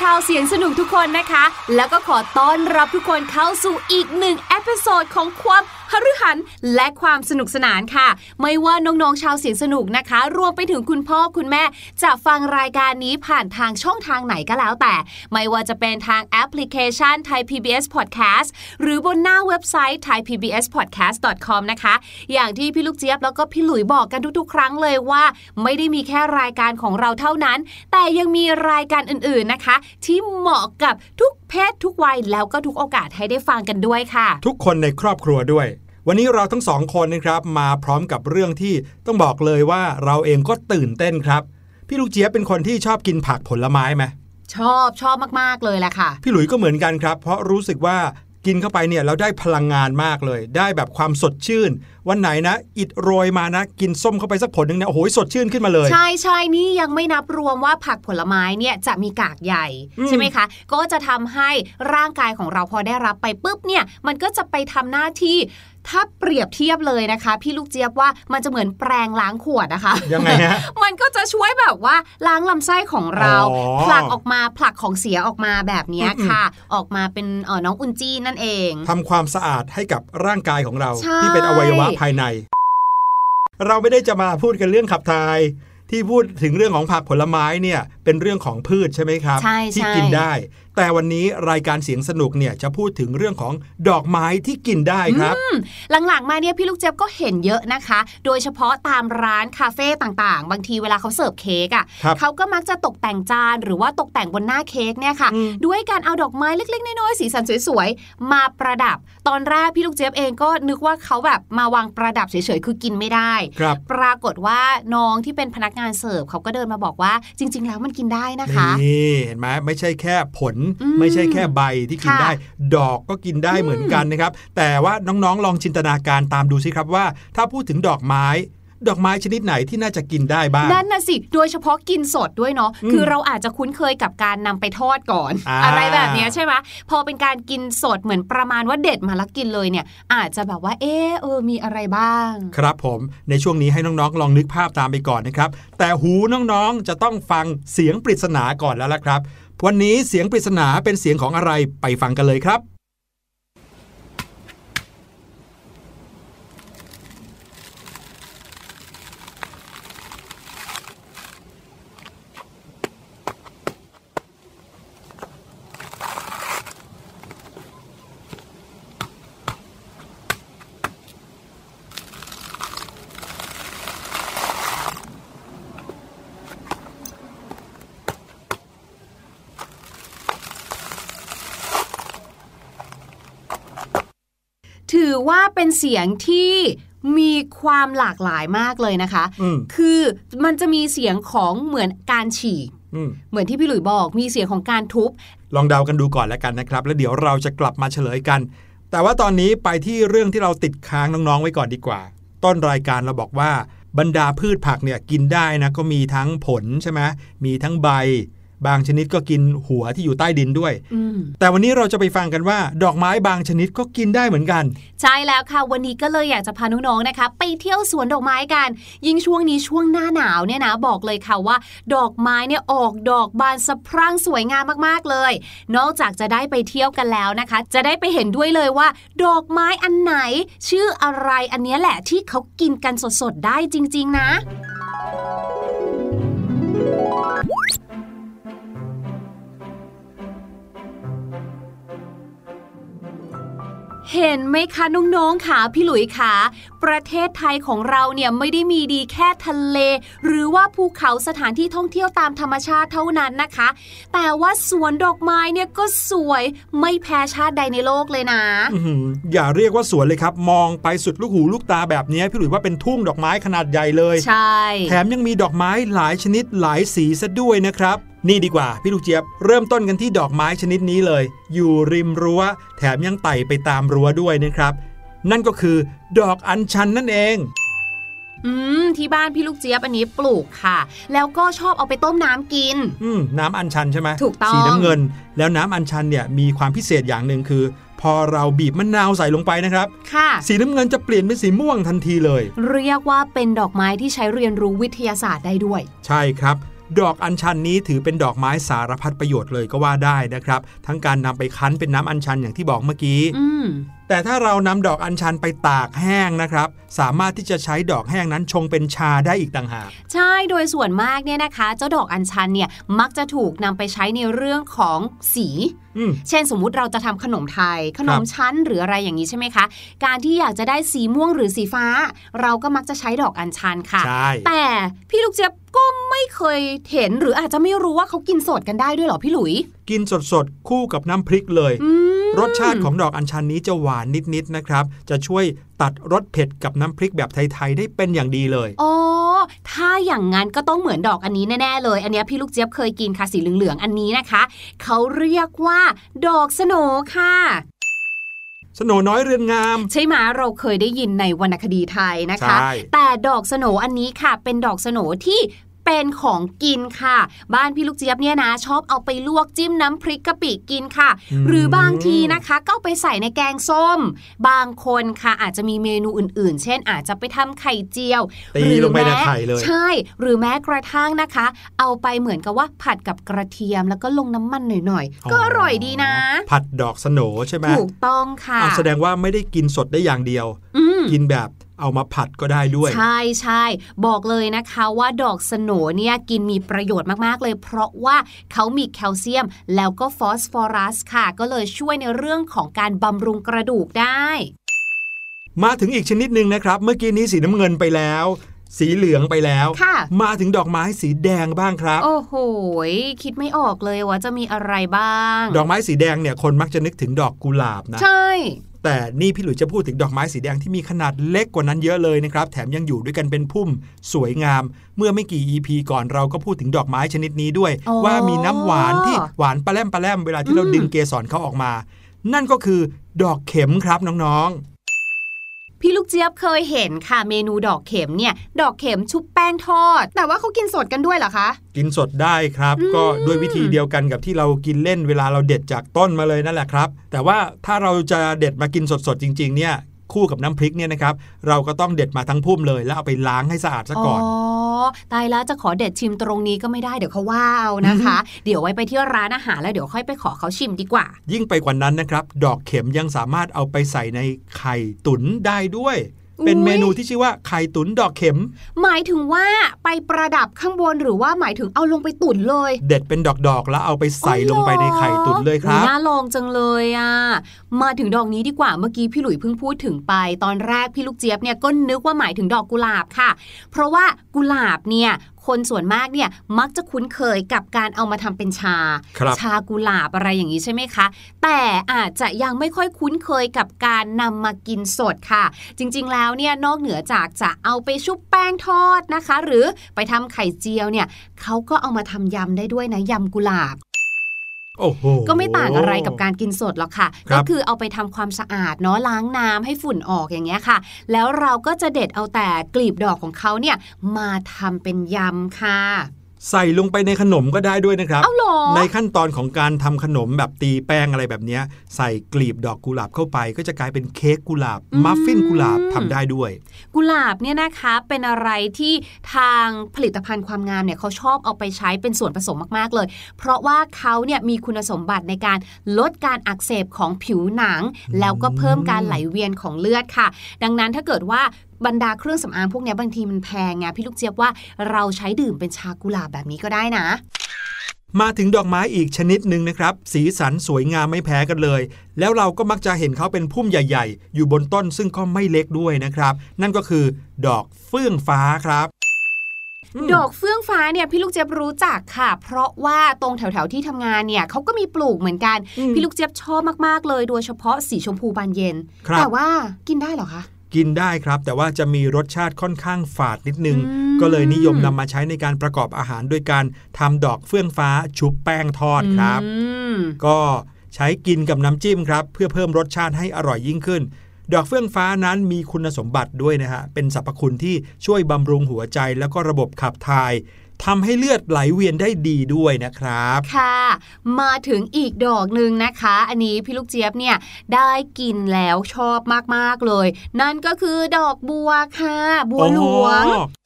[0.00, 1.44] ชาวเสียงสนุกทุกคนนะคะ
[1.74, 5.62] แล้วก็ขอต้อนรับทุกคนเข้าสู่อีกหนึ่ง episode ของความ
[5.92, 6.36] หฤหรรษ์
[6.74, 8.08] และความสนุกสนานค่ะ
[8.42, 11.62] ไม่ว่าน้องๆชาวเสียงสนุกนะคะ รวมไปถึงคุณพ่อคุณแม่
[12.02, 14.94] จะฟังรายการนี้ผ่านทางช่องทางไหนก็แล้วแต่
[15.32, 18.48] ไม่ว่าจะเป็นทางแอปพลิเคชันไทย PBS Podcast
[18.80, 21.94] หรือบนหน้าเว็บไซต์ thaipbspodcast.com นะคะ
[22.32, 25.24] อย่างที่พี่ลูกเจี๊ยบแล้วก็พี่หลุยบอกกันทุกๆ ครั้งเลยว่า
[25.62, 27.58] ไม่ได้มีแค่รายการของเราเท่านั้น
[27.92, 35.66] แต่ยังมีรายการอื่นๆนะคะ ที่เหมาะกับทุกเพศทุกวัยแล้วก็ทุกโอกาสให้ได้ฟังกันด้วยค่ะ ทุกคนในครอบครัวด้วย
[36.10, 38.74] วันนี้เราทั้งสองคนนะครับมาพร้อมกับเรื่องที่
[39.06, 41.42] ต้องบอกเลยว่าเราเองก็ตื่นเต้นครับ
[41.88, 44.04] พี่ลูกเจี๊ยบเป็นคนที่ชอบกินผักผลไม้ไหม
[44.54, 47.96] ชอบชอบมากๆเลยแหละค่ะ พี่หลุยก็เหมือนกันครับ เพราะรู้สึกว่า
[48.46, 51.70] กินเข้าไปเนี่ยเราได้พลังงานมากเลย ได้แบบความสดชื่น
[52.08, 59.66] วันไหนนะ อิดโรยมานะ กินส้มเข้าไปสักผลหนึ่งเนี่ยโอ้โหสดชื่นขึ้นมาเลย ใช่ใช่นี่ยังไม่นับรวมว่าผักผลไม้เนี่ยจะมีกากใหญ่
[59.98, 61.50] อืมใช่ไหมคะ ก็จะทำให้
[61.94, 65.38] ร่างกายของเราพอได้รับไปปุ๊บเนี่ยมันก็จะไปทำหน้าที่
[65.90, 71.96] ถ้าเปรียบเทียบเลยนะคะ พี่ลูกเจี๊ยบว่ามันจะเหมือนแปรงล้างขวดนะคะยังไงฮะมันก็จะช่วยแบบว่า
[72.26, 76.42] ล้างลำไส้ของเราอ๋อผลักออกมาผลักของเสียออกมาแบบเนี้ยอืมค่ะ
[76.74, 82.24] ออกมาเป็นเออน้องอุนจี้นั่นเองทำความสะอาดให้กับร่างกายของเราใช่ที่เป็นอวัยวะภายใน
[83.66, 85.38] เราไม่ได้จะมาพูดกันเรื่องขับถ่าย
[85.90, 90.32] ที่พูดถึงเรื่องของผักผลไม้เนี่ย เป็นเรื่องของพืชใช่ไหมครับใช่ที่ใช่กินได้
[90.76, 93.54] แต่วันนี้รายการเสียงสนุกเนี่ยจะพูดถึงเรื่องของ
[93.88, 95.34] ดอกไม้ที่กินได้ครับ
[96.08, 108.96] หลังๆมาเนี่ยพี่ลูกเจี๊ยบก็เห็นเยอะนะคะ โดยเฉพาะตามร้านคาเฟ่ต่างๆ บางทีเวลาเขาเสิร์ฟเค้กอะครั่ะบเขาก็มักจะตกแต่งจานหรือว่าตกแต่งบนหน้าเค้กเนี่ยค่ะอืมด้วยการเอาดอกไม้เล็กๆน้อยๆสีสันสวยๆมาประดับ
[109.28, 114.60] ตอนแรกพี่ลูกเจี๊ยบเองก็นึกว่าเขาแบบมาวางประดับเฉยๆคือกินไม่ได้ครับปรากฏว่า
[114.94, 122.30] น้องที่เป็นพนักงานเสิร์ฟเขาก็เดินมาบอกว่าจริง ๆ แล้วมันกินได้นะคะนี่เห็นไหมไม่ใช่แค่ผลอืมไม่ใช่แค่ใบที่กินค่ะได้
[122.76, 127.04] ดอกก็กินได้เหมือนกันนะครับ แต่ว่าน้องๆลองจินตนาการตามดูสิครับว่า
[127.36, 128.26] ถ้าพูดถึงดอกไม้
[128.88, 136.52] ดอกไม้ชนิดไหนที่น่าจะกินได้บ้างนั่นน่ะสิ โดยเฉพาะกินสดด้วยเนาะอืมคือเราอาจจะคุ้นเคยกับการนำไปทอดก่อนอ่าอะไรแบบเนี้ยใช่ไหม
[136.90, 139.84] พอเป็นการกินสดเหมือนประมาณว่าเด็ดมาแล้วกินเลยเนี่ย
[140.14, 146.12] อาจจะแบบว่า เออเออมีอะไรบ้าง ครับผมในช่วงนี้ให้น้องๆ ลองนึกภาพตามไปก่อนนะครับ แต่หู
[146.52, 149.20] น้องๆจะต้องฟังเสียงปริศนาก่อนแล้วล่ะครับ
[149.64, 152.60] วันนี้เสียงปริศนาเป็นเสียงของอะไรไปฟังกันเลยครับ
[184.94, 186.52] ถือ ว่าเป็นเสียงที่
[187.18, 190.00] มีความหลากหลายมากเลยนะคะอืมคือ
[190.44, 195.10] มันจะมีเสียงของเหมือนการฉีกอืมเหมือนที่พี่หลุยบอก มีเสียงของการทุบ
[195.54, 198.40] ลองเดากันดูก่อนแล้วกันนะครับ แล้วเดี๋ยวเราจะกลับมาเฉลยกัน
[198.90, 202.00] แต่ว่าตอนนี้ไปที่เรื่องที่เราติดค้างน้องๆไว้ก่อนดีกว่า
[202.44, 203.50] ต้นรายการเราบอกว่า
[203.98, 207.00] บรรดาพืชผักเนี่ยกินได้นะก็มีทั้งผลใช่ไหม
[207.44, 207.88] มีทั้งใบ
[208.66, 214.64] บางชนิดก็กินหัวที่อยู่ใต้ดินด้วยอืมแต่วันนี้เราจะไปฟังกันว่า ดอกไม้บางชนิดก็กินได้เหมือนกัน
[215.00, 218.68] ใช่แล้วค่ะ วันนี้ก็เลยอยากจะพาน้องๆนะคะ ไปเที่ยวสวนดอกไม้กัน
[219.06, 221.56] ยิ่งช่วงนี้ช่วงหน้าหนาวเนี่ยนะบอกเลยค่ะว่า
[221.94, 225.32] ดอกไม้เนี่ยออกดอกบานสะพรั่งสวยงามมากๆเลย
[225.76, 228.88] นอกจากจะได้ไปเที่ยวกันแล้วนะคะ จะได้ไปเห็นด้วยเลยว่า
[229.24, 230.14] ดอกไม้อันไหน
[230.68, 234.28] ชื่ออะไรอันเนี้ยแหละที่เขากินกันสดๆได้จริง ๆ นะ
[244.14, 246.34] เห็นไหมคะน้องๆค่ะพี่หลุยค่ะ
[246.84, 249.78] ประเทศไทยของเราเนี่ยไม่ได้มีดีแค่ทะเล
[250.24, 253.68] หรือว่าภูเขาสถานที่ท่องเที่ยวตามธรรมชาติเท่านั้นนะคะ
[254.14, 256.42] แต่ว่าสวนดอกไม้เนี่ยก็สวย
[256.80, 271.22] ไม่แพ้ชาติใดในโลกเลยนะอื้อหืออย่าเรียกว่าสวนเลยครับ มองไปสุดลูกหูลูกตาแบบนี้พี่หลุยว่าเป็นทุ่งดอกไม้ขนาดใหญ่เลย ใช่ แถมยังมีดอกไม้หลายชนิดหลายสีซะด้วยนะครับนี่ดีกว่าพี่ลูกเจี๊ยบเริ่มต้นกันที่ดอกไม้ชนิดนี้เลย
[271.54, 272.42] อยู่ริมรั้ว
[272.78, 274.72] แถมยังไต่ไปตามรั้วด้วยนะครับ
[275.30, 275.76] นั่นก็คือ
[276.18, 277.36] ดอกอัญชันนั่นเอง
[278.46, 280.78] อืม ที่บ้านพี่ลูกเจี๊ยบอันนี้ปลูกค่ะ
[281.12, 285.00] แล้วก็ชอบเอาไปต้มน้ำกิน อืมน้ำอัญชันใช่ไหมถูกต้องสีน้ำเงิน
[285.38, 287.64] แล้วน้ำอัญชันเนี่ยมีความพิเศษอย่างหนึ่งคือ
[288.00, 296.56] พอเราบีบมะนาวใส่ลงไปนะครับ ค่ะ สีน้ำเงินจะเปลี่ยนเป็นสีม่วงทันทีเลย เรียกว่าเป็นดอกไม้ที่ใช้เรียนรู้วิทยาศาสตร์ได้ด้วย ใช่ครับ
[297.00, 303.66] ดอกอัญชันนี้ถือเป็นดอกไม้สารพัดประโยชน์เลยก็ว่าได้นะครับ ทั้งการนำไปคั้นเป็นน้ำอัญชันอย่างที่บอกเมื่อกี้อืม
[304.08, 306.68] แต่ถ้าเรานำดอกอัญชันไปตากแห้งนะครับ
[306.98, 312.68] สามารถที่จะใช้ดอกแห้งนั้นชงเป็นชาได้อีกต่างหาก ใช่โดยส่วนมากเนี่ยนะคะ เจ้าดอกอัญชันเนี่ย
[313.00, 314.98] มักจะถูกนำไปใช้ในเรื่องของ
[315.34, 315.48] สี
[315.87, 315.87] อืม
[316.28, 319.64] เช่นสมมุติเราจะทำขนมไทย ขนมชั้นหรืออะไรอย่างนี้ใช่ไหมคะ
[320.04, 321.86] การที่อยากจะได้สีม่วงหรือสีฟ้า
[322.40, 324.64] เราก็มักจะใช้ดอกอัญชันค่ะใช่แต่
[325.10, 326.60] พี่ลูกเจี๊ยบก็ไม่เคย
[326.92, 329.54] เห็นหรืออาจจะไม่รู้ว่าเขากินสดกันได้ด้วยเหรอพี่หลุย
[329.90, 330.00] กิน
[330.32, 331.90] สดๆ คู่กับน้ำพริกเลยอื
[332.24, 335.44] มรสชาติของดอกอัญชันนี้จะหวานนิดๆนะครับ จะช่วย
[335.82, 338.92] ตัดรสเผ็ดกับน้ำพริกแบบไทย ๆ ได้เป็นอย่างดีเลย อ๋อ
[339.70, 344.42] ถ้าอย่างนั้นก็ต้องเหมือนดอกอันนี้แน่ๆเลย อันเนี้ยพี่ลูกเจี๊ยบเคยกินค่ะสีเหลืองๆอันนี้นะคะ
[344.82, 345.80] เขาเรียกว่า
[346.26, 346.74] ดอกสโหน
[347.14, 347.34] ค่ะ
[348.78, 355.40] สโหนน้อยเรือนงาม ใช่ไหมเราเคยได้ยินในวรรณคดีไทยนะคะใช่แต่ดอกสโหนอันนี้ค่ะ เป็นดอกสโหนที่
[355.88, 357.18] เป็นของกินค่ะ
[357.54, 361.10] บ้านพี่ลูกเจี๊ยบเนี่ยนะชอบเอาไปลวกจิ้มน้ำพริกกะปิกินค่ะ
[361.46, 364.00] หรือบางทีนะคะก็เอาไปใส่ในแกงส้ม
[364.48, 368.22] บางคนค่ะอาจจะมีเมนูอื่น ๆ เช่น อาจจะไปทำไข่เจียว
[368.56, 369.86] ตีหรือลงไปในแม้ไข่เลยใช่
[370.20, 371.46] หรือแม้กระทั่งนะคะ
[371.78, 376.12] เอาไปเหมือนกับว่าผัดกับกระเทียมแล้วก็ลงน้ำมันหน่อยๆก็อร่อยดีนะ
[376.50, 381.48] ผัดดอกสโหนใช่ไหมถูกต้องค่ะอ้าวแสดงว่าไม่ได้กินสดได้อย่างเดียวอืมกินแบบ
[381.80, 383.64] เอามาผัดก็ได้ด้วย ใช่ใช่
[384.06, 388.16] บอกเลยนะคะว่าดอกสโหนเนี่ยกินมีประโยชน์มากๆเลย เพราะว่า
[388.52, 394.26] เขามีแคลเซียมแล้วก็ฟอสฟอรัสค่ะ ก็เลยช่วยในเรื่องของการบำรุงกระดูกได้
[395.62, 398.26] มาถึงอีกชนิดหนึ่งนะครับ เมื่อกี้นี้สีน้ำเงินไปแล้ว
[398.78, 402.34] สีเหลืองไปแล้วค่ะมาถึงดอกไม้สีแดงบ้างครับ โอ้โห
[403.22, 408.28] คิดไม่ออกเลยว่าจะมีอะไรบ้าง ดอกไม้สีแดงเนี่ยคนมักจะนึกถึงดอกกุหลาบนะ ใช่
[408.84, 413.68] แต่นี่พี่หลุยจะพูดถึงดอกไม้สีแดงที่มีขนาดเล็กกว่านั้นเยอะเลยนะครับ แถมยังอยู่ด้วยกันเป็นพุ่ม
[414.12, 414.62] สวยงาม
[414.96, 421.72] เมื่อไม่กี่ EP ก่อนเราก็พูดถึงดอกไม้ชนิดนี้ด้วยอ๋อว่ามีน้ำหวานที่หวานปลาแรมปลาแรมเวลาที่เราอืมดึงเกสรเขาออกมา
[422.32, 422.80] นั่นก็คือ
[423.22, 424.50] ดอกเข็มครับน้อง
[425.80, 439.74] พี่ลูกเจี๊ยบเคยเห็นค่ะเมนูดอกเข็มเนี่ย ดอกเข็มชุบแป้งทอด แต่ว่าเขากินสดกันด้วยเหรอคะๆกินสดได้ครับอืมก็ด้วยวิธีเดียวกันกับที่เรากินเล่นเวลาเราเด็ดจากต้นมาเลยนั่นแหละครับ แต่ว่าถ้าเราจะเด็ดมากินสดๆจริง ๆ เนี่ย
[440.12, 441.14] คู่กับน้ำพริกเนี่ยนะครับ
[441.48, 444.32] เราก็ต้องเด็ดมาทั้งพุ่มเลย แล้วเอาไปล้างให้สะอาดซะก่อนอ๋อ
[445.12, 454.20] ตายแล้วจะขอเด็ดชิมตรงนี้ก็ไม่ได้เดี๋ยวเขาว่าเอานะคะ เดี๋ยวไว้ไปที่ร้านอาหารแล้วเดี๋ยวค่อยไปขอเขาชิมดีกว่า ยิ่งไปกว่านั้นนะครับดอกเข็มยังสามารถเอาไปใส่ใน
[454.58, 455.96] ไข่ตุ๋นได้ด้วย
[456.44, 458.38] เป็นอุ๊ยเมนูที่ชื่อว่าไข่ตุ๋นดอกเข็ม
[458.82, 459.46] หมายถึงว่า
[459.84, 467.12] ไปประดับข้างบนหรือว่าหมายถึงเอาลงไปตุ๋นเลย เด็ดเป็นดอกๆแล้วเอาไปใส่ลงไปในไข่ตุ๋นเลยครับน่าลองจังเลยอะ
[467.82, 470.14] มาถึงดอกนี้ดีกว่าเมื่อกี้พี่หลุยเพิ่งพูดถึงไป
[470.44, 473.30] ตอนแรกพี่ลูกเจี๊ยบเนี่ยก็นึกว่าหมายถึงดอกกุหลาบค่ะ
[473.70, 474.04] เพราะว่า
[474.34, 475.10] กุหลาบเนี่ย
[475.48, 476.28] คนส่วนมากเนี่ย
[476.58, 478.76] มักจะคุ้นเคยกับการเอามาทำเป็นชา
[479.18, 481.06] ครับชากุหลาบอะไรอย่างนี้ใช่ไหมคะ
[481.42, 481.60] แต่
[481.92, 485.44] อาจจะยังไม่ค่อยคุ้นเคยกับการนำมากินสดค่ะ
[485.78, 489.64] จริงๆแล้วเนี่ยนอกเหนือจากจะเอาไปชุบแป้งทอดนะคะ หรือ
[489.94, 491.06] ไปทำไข่เจียวเนี่ย
[491.40, 493.87] เขาก็เอามาทำยำได้ด้วยนะยำกุหลาบโอ้โห
[495.28, 500.78] ก็ไม่ต่างอะไรกับการกินสดหรอกค่ะครับก็คือเอาไปทำความสะอาดเนาะล้างน้ำให้ฝุ่นออกอย่างเงี้ยค่ะ
[501.12, 503.76] แล้วเราก็จะเด็ดเอาแต่กลีบดอกของเขาเนี่ย
[504.16, 505.80] มาทำเป็นยำค่ะ
[506.50, 511.62] ใส่ลงไปในขนมก็ได้ด้วยนะครับเอาเหรอในขั้นตอนของการทำขนมแบบตีแป้งอะไรแบบเนี้ย
[511.96, 516.50] ใส่กลีบดอกกุหลาบเข้าไป ก็จะกลายเป็นเค้กกุหลาบมัฟฟินกุหลาบทำได้ด้วย
[516.94, 518.94] กุหลาบเนี่ยนะคะเป็นอะไรที่
[519.34, 523.06] ทางผลิตภัณฑ์ความงามเนี่ยเขาชอบเอาไปใช้เป็นส่วนผสมมากๆเลย
[523.38, 525.58] เพราะว่าเขาเนี่ยมีคุณสมบัติในการ
[525.98, 527.80] ลดการอักเสบของผิวหนัง
[528.20, 530.26] แล้วก็เพิ่มการไหลเวียนของเลือดค่ะ
[530.62, 531.42] ดังนั้นถ้าเกิดว่า
[531.86, 534.50] บรรดาเครื่องสำอางพวกเนี้ยบางทีมันแพงไงพี่ลูกเจี๊ยบว่า
[534.90, 537.06] เราใช้ดื่มเป็นชากุหลาบแบบนี้ก็ได้นะ
[538.20, 541.80] มาถึงดอกไม้อีกชนิดหนึ่งนะครับ สีสันสวยงามไม่แพ้กันเลย
[542.18, 547.04] แล้วเราก็มักจะเห็นเขาเป็นพุ่มใหญ่ ๆ อยู่บนต้นซึ่งก็ไม่เล็กด้วยนะครับ นั่นก็คือ
[547.46, 548.86] ดอกเฟื่องฟ้าครับ
[549.94, 559.46] อืมดอกเฟื่องฟ้าเนี่ยพี่ลูกเจี๊ยบรู้จักค่ะ เพราะว่าตรงแถวๆที่ทำงานเนี่ยเขาก็มีปลูกเหมือนกันอืมพี่ลูกเจี๊ยบชอบมากๆเลย โดยเฉพาะสีชมพูบานเย็นครับแต่ว่า
[559.88, 560.42] กินได้เหรอคะ
[560.74, 566.64] กินได้ครับ แต่ว่าจะมีรสชาติค่อนข้างฝาดนิดนึงอืมก็เลยนิยมนำมาใช้ในการประกอบอาหารด้วยการ
[566.98, 569.62] ทำดอกเฟื่องฟ้าชุบแป้งทอดครับอื
[569.94, 570.38] มก็
[570.94, 574.02] ใช้กินกับน้ำจิ้มครับ เพื่อเพิ่มรสชาติให้อร่อยยิ่งขึ้น
[574.52, 577.74] ดอกเฟื่องฟ้านั้นมีคุณสมบัติด้วยนะฮะเป็นสรรพคุณที่
[578.06, 580.32] ช่วยบำรุงหัวใจแล้วก็ระบบขับถ่าย
[580.84, 583.78] ทำให้เลือดไหลเวียนได้ดีด้วยนะครับ ค่ะ
[584.40, 587.36] มาถึงอีกดอกหนึ่งนะคะ อันนี้พี่ลูกเจี๊ยบเนี่ย
[587.74, 589.20] ได้กินแล้วชอบ
[589.56, 590.06] มากๆเลย
[590.40, 592.18] นั่นก็คือดอกบัวค่ะ
[592.50, 593.57] บัวหลวงอ๋อ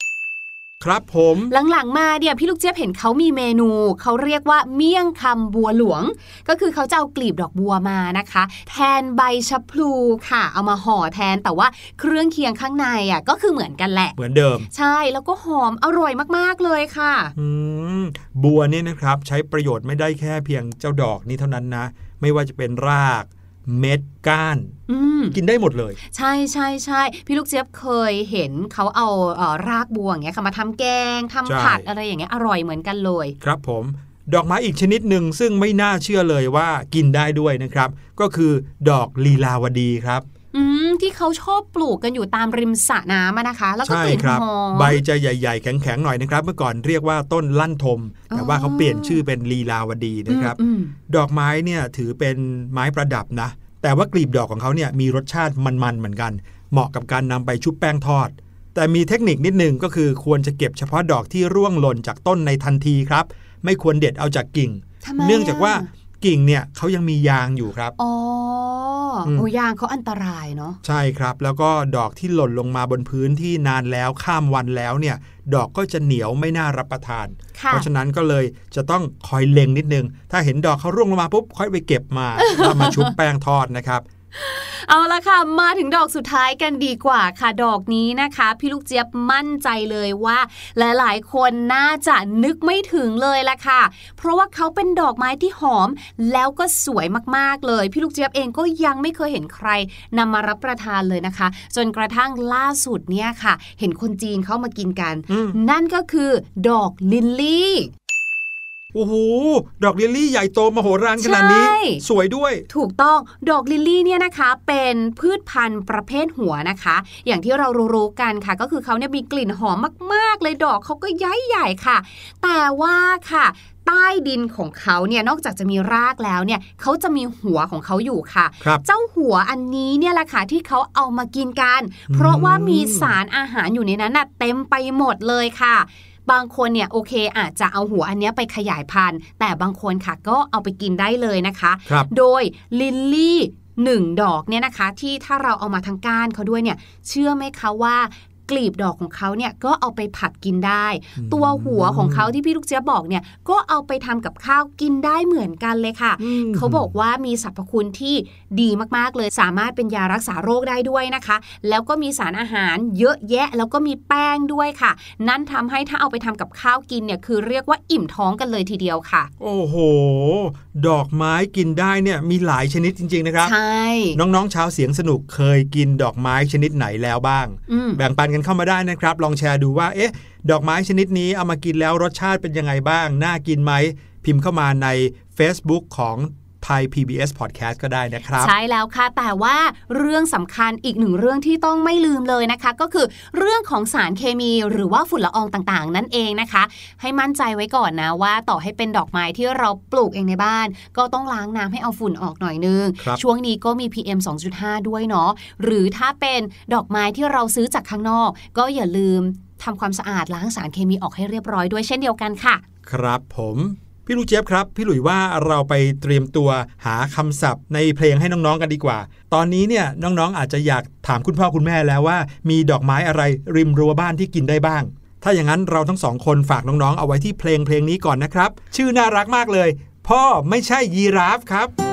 [0.85, 1.37] ครับผม
[1.71, 3.71] หลังๆมาเนี่ยพี่ลูกเจี๊ยบเห็นเขามีเมนู
[4.03, 6.03] เขาเรียกว่าเมี่ยงคำบัวหลวง
[6.49, 9.93] ก็คือเขาจะเอากลีบดอกบัวมานะคะ แทนใบชะพลู
[10.29, 11.67] ค่ะ เอามาห่อแทนแต่ว่า
[12.01, 17.49] เครื่องเคียงข้างในอะก็คือเหมือนกันแหละ เหมือนเดิม ใช่แล้วก็หอมอร่อยมากๆเลยค่ะอื
[18.01, 18.03] ม
[18.43, 21.85] บัวเนี่ยนะครับใช้ประโยชน์ไม่ได้แค่เพียงเจ้าดอกนี้เท่านั้นนะ
[22.21, 23.25] ไม่ว่าจะเป็นราก
[23.79, 24.59] เม็ดก้าน
[24.91, 30.85] อืมกินได้หมดเลย ใช่ใช่ใช่พี่ลูกเจี๊ยบเคยเห็นเขาเอาเอ่อรากบัวอย่างเงี้ยค่ะมาทำแก
[31.17, 33.85] งทำใช่ผัดอะไรอย่างเงี้ยอร่อยเหมือนกันเลย ครับผม
[34.35, 37.89] ดอกไม้อีกชนิดหนึ่งซึ่งไม่น่าเชื่อเลยว่ากินได้ด้วยนะครับ
[38.21, 38.53] ก็คือ
[38.91, 40.23] ดอกลีลาวดีครับ
[40.57, 50.81] อืมที่เขาชอบปลูกกันอยู่ตามริมสระน้ำอะนะคะ แล้วก็ใช่กลิ่นครับหอมใบจะใหญ่ ๆ แข็งๆหน่อยนะครับ เมื่อก่อนเรียกว่าต้นลั่นทม แต่ว่าเขาเปลี่ยนชื่อเป็นลีลาวดีนะครับอืม
[51.17, 52.37] ดอกไม้เนี่ยถือเป็น
[52.73, 53.49] ไม้ประดับนะ
[53.83, 56.33] แต่ว่ากลีบดอกของเขาเนี่ยมีรสชาติมันๆเหมือนกัน
[56.73, 58.29] เหมาะกับการนำไปชุบแป้งทอด
[58.75, 63.25] แต่มีเทคนิคนิดนึงก็คือควรจะเก็บเฉพาะดอกที่ร่วงหล่นจากต้นในทันทีครับ
[63.65, 64.71] ไม่ควรเด็ดเอาจากกิ่ง
[65.05, 68.13] ทำไมเนื่องจากว่าอะ กิ่งเนี่ยเขายังมียางอยู่ครับ อ๋อ
[69.17, 75.17] อมโอ้ยางเขาอันตรายเนาะ ใช่ครับ แล้วก็ดอกที่หล่นลงมาบนพื้นที่นานแล้วข้ามวันแล้วเนี่ย
[75.55, 77.27] ดอกก็จะเหนียวไม่น่ารับประทาน
[77.61, 78.45] ค่ะเพราะฉะนั้นก็เลย
[78.77, 84.01] จะต้องคอยเล็งนิดนึง ถ้าเห็นดอกเขาร่วงลงมาปุ๊บค่อยไปเก็บมาแล้วมาชุบแป้งทอดนะครับ
[84.89, 90.39] เอาละค่ะ มาถึงดอกสุดท้ายกันดีกว่าค่ะ ดอกนี้นะคะ พี่ลูกเจี๊ยบมั่นใจเลยว่า
[90.79, 93.83] หลายๆ คนน่าจะนึกไม่ถึงเลยละค่ะ
[94.17, 95.89] เพราะว่าเขาเป็นดอกไม้ที่หอม
[96.33, 99.69] แล้วก็สวยมากๆเลย พี่ลูกเจี๊ยบเองก็ยังไม่เคยเห็นใคร
[100.19, 106.31] นำมารับประทานเลยนะคะ จนกระทั่งล่าสุดเนี่ยค่ะ เห็นคนจีนเข้ามากินกันอืมนั่นก็คือ
[106.69, 107.73] ดอกลิลลี่
[108.95, 109.15] โอ้โห
[109.85, 113.19] ดอกลิลลี่ใหญ่โตมโหฬารขนาดนี้ใช่สวยด้วย ถูกต้อง
[113.51, 116.97] ดอกลิลลี่เนี่ยนะคะ เป็นพืชพันธุ์ประเภทหัวนะคะ
[117.27, 121.99] อย่างที่เรารู้ๆกันค่ะ ก็คือเขาเนี่ยมีกลิ่นหอมมาก ๆ เลยดอกเขาก็ใหญ๊ใหญ่ค่ะ
[122.43, 122.97] แต่ว่า
[123.33, 123.47] ค่ะ
[123.87, 131.81] ใต้ดินของเขาเนี่ยนอกจากจะมีรากแล้วเนี่ยเขาจะมีหัวของเขาอยู่ค่ะครับเจ้าหัวอันนี้เนี่ยแหละค่ะที่เขาเอามากินกัน
[132.15, 135.77] เพราะว่ามีสารอาหารอยู่ในนั้นน่ะเต็มไปหมดเลยค่ะ
[136.31, 142.43] บางคนเนี่ยโอเคอาจจะเอาหัวอันเนี้ยไปขยายพันธุ์ แต่บางคนค่ะก็เอาไปกินได้เลยนะคะครับโดย
[142.81, 143.41] ลิลลี่
[143.85, 147.97] หนึ่งดอกเนี่ยนะคะที่ถ้าเราเอามาทั้งก้านเขาด้วยเนี่ยเชื่อไหมคะว่า
[148.53, 150.87] กลีบดอกของเขาเนี่ยก็เอาไปผัดกินได้
[151.19, 158.15] อืมตัวหัวของเขาที่พี่ลูกเจี๊ยบบอกเนี่ยก็เอาไปทำกับข้าวกินได้เหมือนกันเลยค่ะอืมเขาบอกว่ามีสรรพคุณที่
[158.61, 161.37] ดีมากๆเลยสามารถเป็นยารักษาโรคได้ด้วยนะคะ
[161.69, 164.93] แล้วก็มีสารอาหารเยอะแยะ แล้วก็มีแป้งด้วยค่ะ
[165.29, 169.77] นั่นทำให้ถ้าเอาไปทำกับข้าวกินเนี่ยคือเรียกว่าอิ่มท้องกันเลยทีเดียวค่ะ โอ้โห
[170.89, 173.85] ดอกไม้กินได้เนี่ยมีหลายชนิดจริง ๆ นะครับใช่
[174.19, 180.13] น้องๆชาวเสียงสนุกเคยกินดอกไม้ชนิดไหนแล้วบ้างอืมแบ่งปันกันเข้ามาได้นะครับ ลองแชร์ดูว่าเอ๊ะ
[180.51, 183.73] ดอกไม้ชนิดนี้เอามากินแล้วรสชาติเป็นยังไงบ้าง น่ากินไหม
[184.25, 184.89] พิมพ์เข้ามาใน
[185.39, 186.17] Facebook ของ
[186.65, 189.57] ไทย PBS Podcast ก็ได้นะครับ ใช่แล้วค่ะ แต่ว่า
[189.97, 193.07] เรื่องสำคัญอีกหนึ่งเรื่องที่ต้องไม่ลืมเลยนะคะ ก็คือ
[193.39, 196.63] เรื่องของสารเคมีหรือว่าฝุ่นละอองต่างๆ นั่นเองนะคะ
[197.01, 204.19] ให้มั่นใจไว้ก่อนนะว่าต่อให้เป็นดอกไม้ที่เราปลูกเองในบ้าน ก็ต้องล้างน้ำให้เอาฝุ่นออกหน่อยนึงครับช่วงนี้ก็มี PM
[204.53, 205.31] 2.5 ด้วยเนาะ
[205.63, 206.41] หรือถ้าเป็น
[206.75, 209.23] ดอกไม้ที่เราซื้อจากข้างนอก ก็อย่าลืม
[209.65, 212.55] ทำความสะอาดล้างสารเคมีออกให้เรียบร้อยด้วยเช่นเดียวกันค่ะ
[212.91, 213.57] ครับผม
[214.13, 216.51] พี่ลูกเจี๊ยบครับ พี่หลุยว่าเราไปเตรียมตัว
[216.85, 218.99] หาคำศัพท์ในเพลงให้น้องๆกันดีกว่า
[219.35, 222.19] ตอนนี้เนี่ยน้องๆอาจจะอยากถามคุณพ่อคุณแม่แล้วว่า
[222.51, 223.23] มีดอกไม้อะไร
[223.57, 224.83] ริมรั้วบ้านที่กินได้บ้าง
[225.23, 229.69] ถ้าอย่างนั้นเราทั้งสองคนฝากน้องๆ เอาไว้ที่เพลงเพลงนี้ก่อนนะครับ ชื่อน่ารักมากเลย
[230.09, 231.92] พ่อไม่ใช่ยีราฟครับ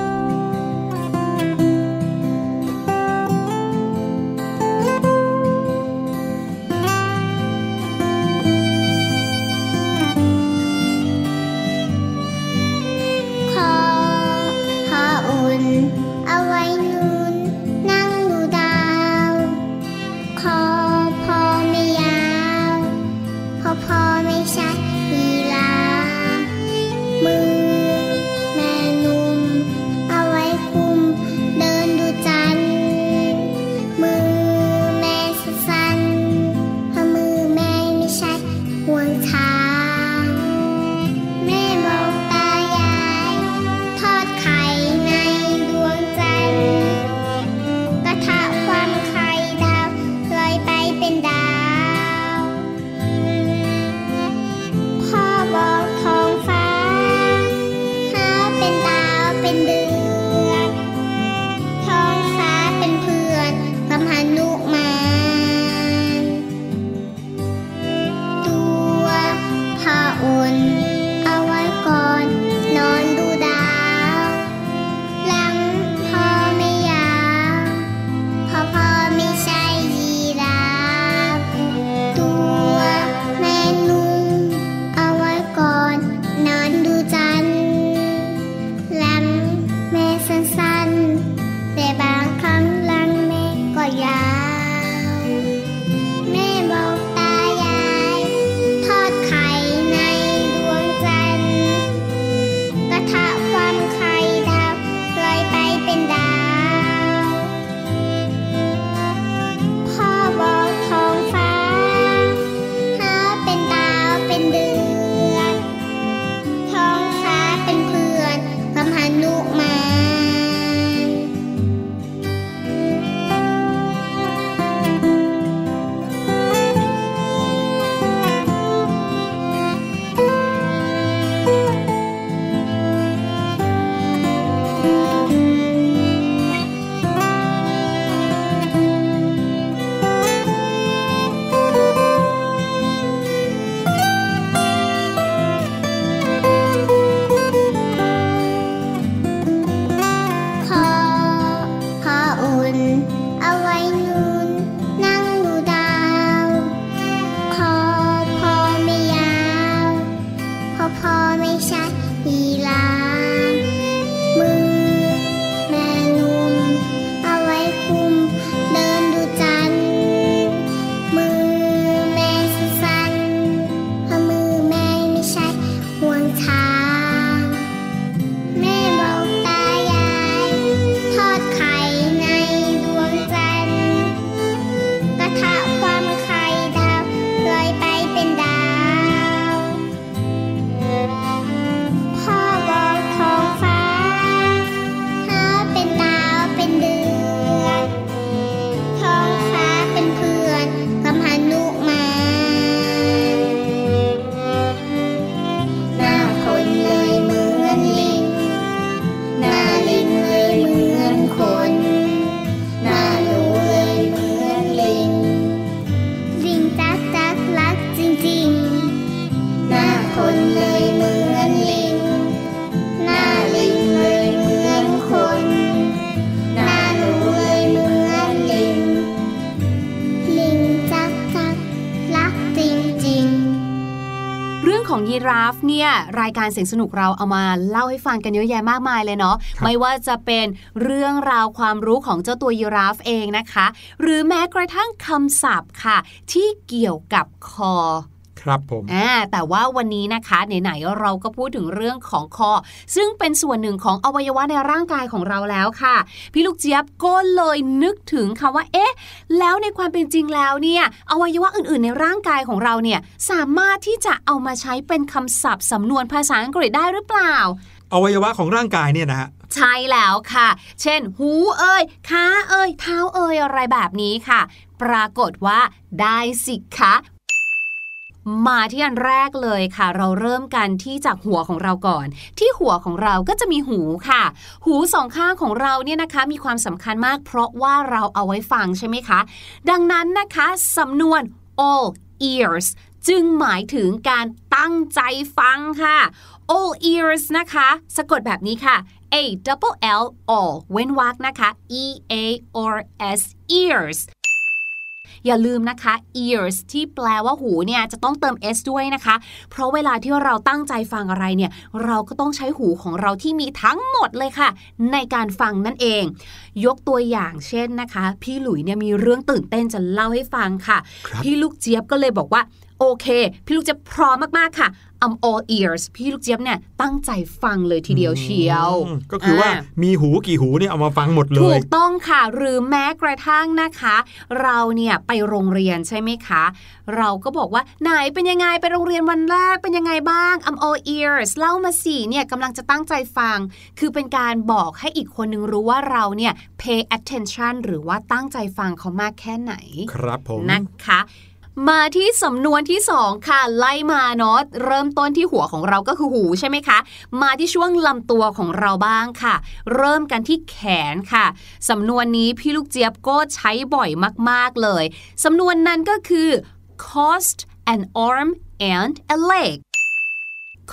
[236.29, 240.45] ายการเสียงสนุกเราเอามาเล่าให้ฟังกันเยอะแยะมากมายเลยเนาะไม่ว่าจะเป็น
[240.81, 243.65] เรื่องราวความรู้ของเจ้าตัวยีราฟเองนะคะ
[244.01, 245.97] หรือแม้กระทั่งคำศัพท์ค่ะ
[246.31, 247.75] ที่เกี่ยวกับคอ
[248.41, 252.51] ครับผมอ่าแต่ว่าวันนี้นะคะไหนๆเราก็พูดถึงเรื่องของคอ
[252.95, 255.95] ซึ่งเป็นส่วนหนึ่งของอวัยวะในร่างกายของเราแล้วค่ะ
[256.33, 258.93] พี่ลูกเจี๊ยบก็เลยนึกถึงคำว่า เอ๊ะ
[259.39, 262.99] แล้วในความเป็นจริงแล้วเนี่ยอวัยวะอื่นๆ ในร่างกายของเราเนี่ย
[263.29, 267.35] สามารถที่จะเอามาใช้เป็นคำศัพท์สำนวนภาษาอังกฤษได้หรือเปล่า
[267.93, 270.47] อวัยวะของร่างกายเนี่ยนะฮะใช่แล้วค่ะ
[270.81, 274.41] เช่น หูเอ่ยขาเอ่ยเท้าเอ่ยอะไรแบบนี้ค่ะ
[274.81, 275.59] ปรากฏว่า
[276.01, 276.93] ได้สิคะ
[278.47, 282.05] มาที่อันแรกเลยค่ะ เราเริ่มกันที่จากหัวของเราก่อน
[282.39, 283.79] ที่หัวของเราก็จะมีหู
[284.09, 284.23] ค่ะ
[284.65, 289.19] หูสองข้างของเราเนี่ยนะคะ มีความสำคัญมาก เพราะว่าเราเอาไว้ฟังใช่ไหมคะ
[289.69, 291.21] ดังนั้นนะคะสำนวน
[291.69, 291.87] all
[292.31, 292.67] ears
[293.07, 295.01] จึงหมายถึงการตั้งใจ
[295.37, 295.97] ฟังค่ะ
[296.55, 298.75] all ears นะคะ สะกดแบบนี้ค่ะ
[299.13, 299.15] a
[299.47, 300.03] double l
[300.37, 301.49] all เว้นวรรคนะคะ
[301.81, 302.25] e a
[302.73, 302.77] r
[303.19, 303.21] s
[303.61, 303.99] ears
[305.25, 305.93] อย่าลืมนะคะ
[306.23, 309.15] ears ที่แปลว่าหูเนี่ยจะต้องเติม s ด้วยนะคะ
[309.51, 311.51] เพราะเวลาที่เราตั้งใจฟังอะไรเนี่ย
[311.85, 314.49] เราก็ต้องใช้หูของเราที่มีทั้งหมดเลยค่ะ
[314.91, 316.03] ในการฟังนั่นเอง
[316.65, 322.41] ยกตัวอย่างเช่นนะคะ พี่หลุยเนี่ยมีเรื่องตื่นเต้นจะเล่าให้ฟังค่ะครับพี่ลูกเจี๊ยบก็เลยบอกว่า
[322.79, 323.07] โอเค
[323.45, 324.67] พี่ลูกเจี๊ยบพร้อมมาก ๆ ค่ะ
[325.03, 333.95] I'm all ears พี่ลูกเจี๊ยบเนี่ยตั้งใจฟังเลยทีเดียวเชียวอืมก็คือว่าามีหูกี่หูเนี่ยเอามาฟังหมดเลถูยกต้องค่ะ หรือแม้กระทั่งนะคะ
[334.41, 336.43] เราเนี่ยไปโรงเรียนใช่ไหมคะ
[336.97, 343.37] เราก็บอกว่าไหนเป็นยังไงไปโรงเรียนวันแรกเป็นยังไงบ้าง I'm all ears เล่ามาสิเนี่ยกำลังจะตั้งใจฟัง
[343.79, 349.53] คือเป็นการบอกให้อีกคนนึงรู้ว่าเราเนี่ย pay attention หรือว่าตั้งใจฟังเขามากแค่ไหน
[349.93, 350.99] ครับผมนะคะ
[351.67, 356.77] มาที่สำนวนที่สองค่ะ ไล่มาเนาะเริ่มต้นที่หัวของเราก็คือหูใช่ไหมคะ
[357.21, 359.35] มาที่ช่วงลำตัวของเราบ้างค่ะ
[359.75, 360.57] เริ่มกันที่แข
[360.93, 361.25] นค่ะ
[361.69, 363.89] สำนวนนี้พี่ลูกเจี๊ยบก็ใช้บ่อย
[364.29, 364.83] มากๆเลย
[365.23, 366.29] สำนวนนั้นก็คือ
[366.87, 367.37] cost
[367.73, 368.29] an arm
[368.75, 369.57] and a leg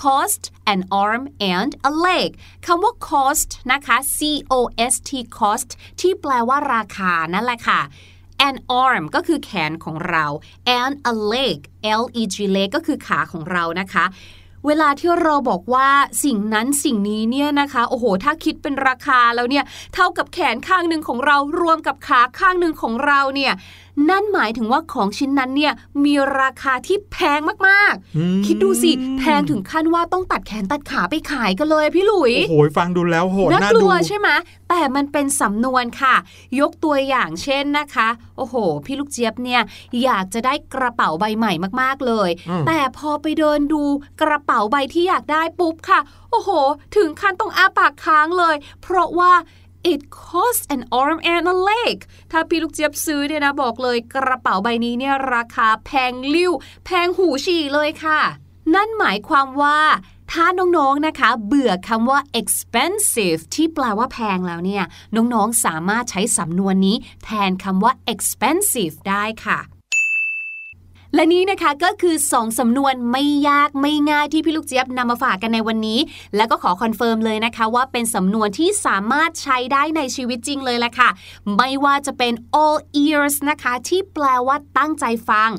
[0.01, 1.23] cost an arm
[1.55, 2.31] and a leg
[2.67, 4.19] คำว่า cost นะคะ c
[4.53, 4.55] o
[4.93, 5.71] s t cost
[6.01, 7.83] ที่แปลว่าราคานั่นแหละค่ะ
[8.49, 10.25] an arm ก็คือแขนของเรา
[10.79, 11.59] and a leg
[12.01, 14.05] l e g leg ก็คือขาของเรานะคะ
[14.67, 15.89] เวลาที่เราบอกว่า
[16.25, 23.53] สิ่งนั้นสิ่งนี้เนี่ยนะคะโอ้โห ถ้าคิดเป็นราคาแล้วเนี่ยเท่ากับแขนข้างหนึ่งของเรารวมกับขาข้างหนึ่งของเราเนี่ย
[24.11, 25.73] นั่นหมายถึงว่าของชิ้นนั้นเนี่ย
[26.05, 34.29] มีราคาที่แพงมากอืมๆคิดดูสิ แพงถึงขั้นว่าต้องตัดแขนตัดขาไปขายกันเลยพี่หลุยโอ้โหฟังดูแล้วโหดน่าน่ากลัดูวใช่ไหม
[34.69, 36.15] แต่มันเป็นสำนวนค่ะ
[36.61, 38.55] ยกตัวอย่างเช่นนะคะ โอ้โห
[38.85, 39.63] พี่ลูกเจี๊ยบเนี่ย
[40.05, 43.83] อยากจะได้กระเป๋าใบใหม่มากๆเลยอืมแต่พอไปเดินดู
[44.23, 46.51] กระเป๋าใบที่อยากได้ปุ๊บค่ะ โอ้โห
[46.97, 49.33] ถึงขั้นต้องอ้าปากค้างเลย เพราะว่า
[49.93, 51.97] it costs an arm and a leg
[52.33, 56.53] ถ้าพี่ลูกเจี๊ยบซื้อเนี่ยนะบอกเลยกระเป๋าใบนี้เนี่ยราคาแพงลิ่ว
[56.85, 58.21] แพงหูฉี่เลยค่ะ
[58.75, 59.81] นั่นหมายความว่า
[60.33, 64.85] ถ้าน้องๆ นะคะ เบื่อคำว่า expensive ที่แปลว่าแพงแล้วเนี่ย
[65.17, 69.59] น้องๆ สามารถใช้สำนวนนี้แทนคำว่า expensive ได้ค่ะ
[71.17, 76.01] และนี้นะคะก็คือ 2 สำนวนไม่ยากไม่ง่ายที่พี่ลูกเจี๊ยบนำมาฝากกันในวันนี้
[76.37, 81.11] แล้วก็ขอ confirm เลยนะคะ ว่าเป็นสำนวนที่สามารถใช้ได้ในชีวิตจริงเลยแหละค่ะ
[81.57, 85.51] ไม่ว่าจะเป็น all ears นะคะ ที่แปลว่าตั้งใจฟัง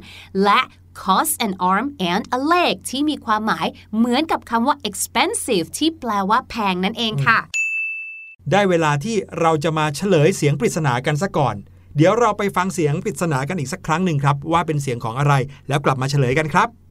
[0.43, 0.59] และ
[1.01, 3.67] cost an arm and a leg ที่มีความหมาย
[3.97, 7.39] เหมือนกับคำว่า expensive ที่แปลว่าแพงนั่นเองค่ะ
[8.51, 11.57] ได้เวลาที่เราจะมาเฉลยเสียงปริศนากันซะก่อน
[11.97, 15.33] เดี๋ยวเราไปฟังเสียงปริศนากันอีกสักครั้งหนึ่งครับว่าเป็นเสียงของอะไร
[15.67, 16.86] แล้วกลับมาเฉลยกันครับ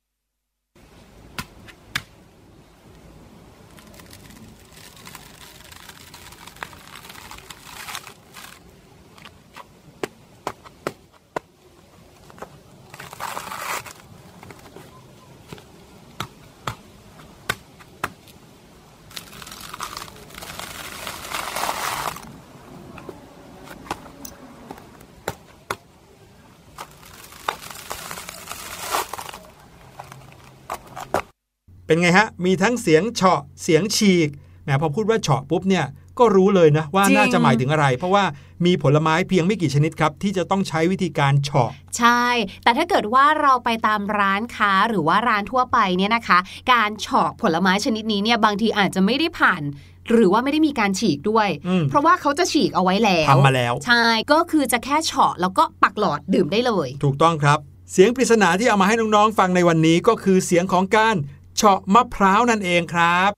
[32.06, 34.28] ไงฮะ มีทั้งเสียงเฉาะเสียงฉีก
[34.64, 35.84] แหมพอพูดว่าเฉาะปุ๊บเนี่ย
[36.18, 38.24] ก็รู้เลยนะว่าจริงน่าจะหมายถึงอะไร เพราะว่า
[38.66, 42.24] มีผลไม้เพียงไม่กี่ชนิดครับ ที่จะต้องใช้วิธีการเฉาะ ใช่
[42.64, 46.38] แต่ถ้าเกิดว่าเราไปตามร้านค้าหรือว่าร้านทั่วไปเนี่ยนะคะ
[46.72, 49.62] การเฉาะผลไม้ชนิดนี้เนี่ยบางทีอาจจะไม่ได้ผ่าน
[50.10, 57.58] หรือว่าไม่ได้มีการฉีกด้วยอืมเพราะว่าเขาจะฉีกเอาไว้แล้วทำมาแล้ว ใช่ ก็คือจะแค่เฉาะแล้วก็ปักหลอดดื่มได้เลย ถูกต้องครับ
[57.92, 61.16] เสียงปริศนาที่เอามาให้น้องๆฟังในวันนี้ก็คือเสียงของการ
[61.56, 63.30] เฉาะมะพร้าวนั่นเองครับ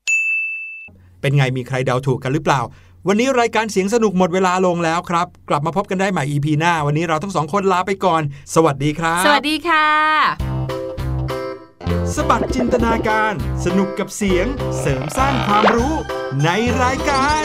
[1.21, 2.61] เป็นไงมีใครเดาถูกกันหรือเปล่า
[3.09, 8.23] วันนี้รายการเสียงสนุกหมดเวลาลงแล้วครับ กลับมาพบกันได้ใหม่ EP หน้า วันนี้เราทั้งสองคนลาไปก่อน
[8.55, 9.87] สวัสดีครับ สวัสดีค่ะ
[12.15, 13.33] สบัดจินตนาการ
[13.65, 14.47] สนุกกับเสียง
[14.81, 15.95] เสริมสร้างความรู้
[16.45, 16.49] ใน
[16.83, 17.29] รายกา